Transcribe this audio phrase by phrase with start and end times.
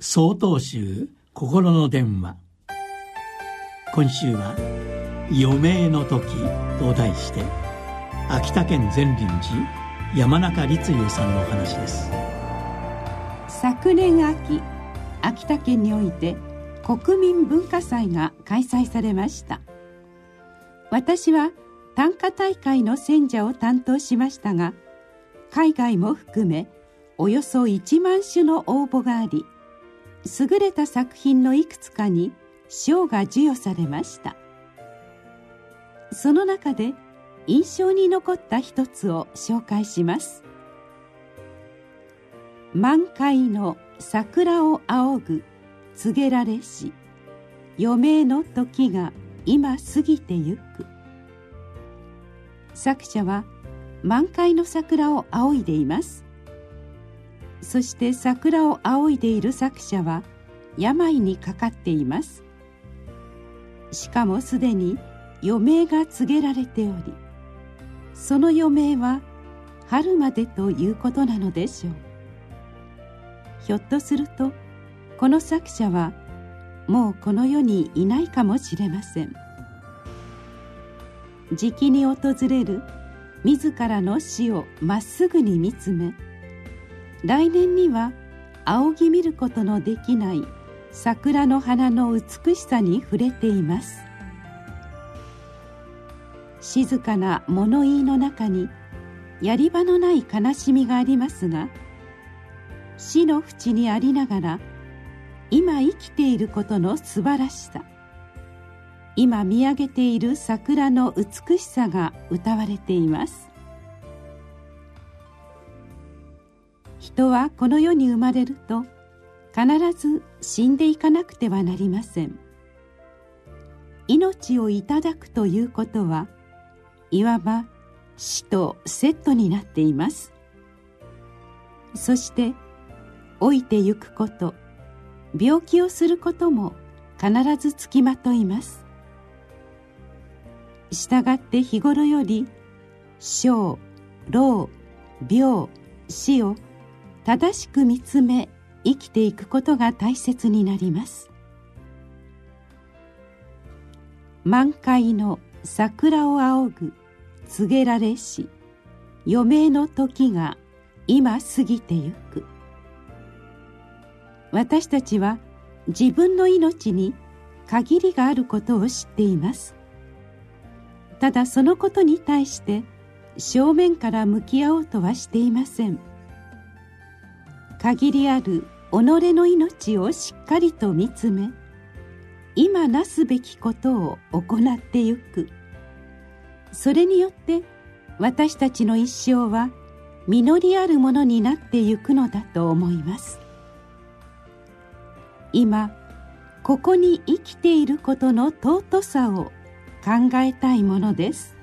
[0.00, 2.36] 総統集心の電話。
[3.92, 4.54] 今週は
[5.28, 6.24] 「余命の時」
[6.78, 7.42] と題して
[8.28, 9.68] 秋田県善林寺
[10.16, 12.12] 山中立雄さんのお話です。
[13.48, 14.62] 昨年秋
[15.20, 16.36] 秋田県において
[16.84, 19.60] 国民文化祭が開催されました。
[20.92, 21.50] 私は
[21.96, 24.74] 短歌大会の選者を担当しましたが
[25.50, 26.68] 海外も含め
[27.16, 29.44] およそ1万種の応募があり
[30.40, 32.32] 優れた作品のいくつかに
[32.68, 34.36] 賞が授与されました。
[36.12, 36.94] その中で
[37.46, 40.44] 印象に残った一つを紹介します。
[42.74, 45.44] 満開の桜を仰ぐ
[45.96, 46.92] 告げられし
[47.80, 49.12] 余命の時が
[49.46, 50.86] 今過ぎてゆく。
[52.74, 53.44] 作者は
[54.02, 56.27] 満開の桜を仰いでいます。
[57.60, 60.22] そして桜を仰いでいる作者は
[60.76, 62.42] 病にかかっています。
[63.90, 64.98] しかもすでに
[65.42, 67.14] 余命が告げられており
[68.12, 69.20] その余命は
[69.86, 71.92] 春までということなのでしょう。
[73.64, 74.52] ひょっとすると
[75.16, 76.12] この作者は
[76.86, 79.34] もうこの世にいないかもしれません。
[81.52, 82.16] じきに訪
[82.48, 82.82] れる
[83.44, 86.14] 自らの死をまっすぐに見つめ
[87.24, 88.12] 来年には
[88.64, 90.44] 仰ぎ見ることのできない
[90.92, 94.08] 桜の花の美しさに触れています。
[96.60, 98.68] 静かな物言いの中に
[99.40, 101.68] やり場のない悲しみがありますが
[102.96, 104.60] 死の淵にありながら
[105.50, 107.84] 今生きていることの素晴らしさ
[109.16, 113.47] 今見上げている桜の美しさが歌われています。
[117.18, 118.84] 人はこの世に生まれると
[119.52, 122.38] 必ず死んでいかなくてはなりません。
[124.06, 126.28] 命をいただくということは
[127.10, 127.64] いわば
[128.16, 130.32] 死とセットになっています。
[131.96, 132.54] そして
[133.40, 134.54] 老いてゆくこと
[135.36, 136.72] 病気をすることも
[137.20, 138.84] 必ずつきまといます。
[140.92, 142.46] したがって日頃より
[143.18, 143.76] 小
[144.30, 144.70] 老
[145.28, 145.66] 病
[146.06, 146.54] 死を
[147.28, 148.48] 正しく見つめ
[148.84, 151.30] 生きていくことが大切になります。
[154.44, 156.92] 満開の桜を仰ぐ
[157.46, 158.48] 告げられし
[159.26, 160.56] 余命の時が
[161.06, 162.46] 今過ぎてゆく。
[164.50, 165.38] 私たちは
[165.88, 167.14] 自分の命に
[167.68, 169.74] 限りがあることを知っています。
[171.20, 172.84] ただそのことに対して
[173.36, 175.98] 正面から向き合おうとはしていません。
[177.80, 178.94] 限りある己
[179.34, 181.50] の命をしっかりと見つめ
[182.54, 185.48] 今なすべきことを行ってゆく。
[186.72, 187.62] それによって
[188.18, 189.70] 私たちの一生は
[190.26, 193.38] 実りあるものになってゆくのだと思います。
[195.52, 195.92] 今
[196.64, 199.52] ここに生きていることの尊さを
[200.04, 201.57] 考えたいものです。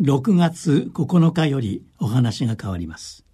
[0.00, 3.24] 6月9日よりお話が変わります。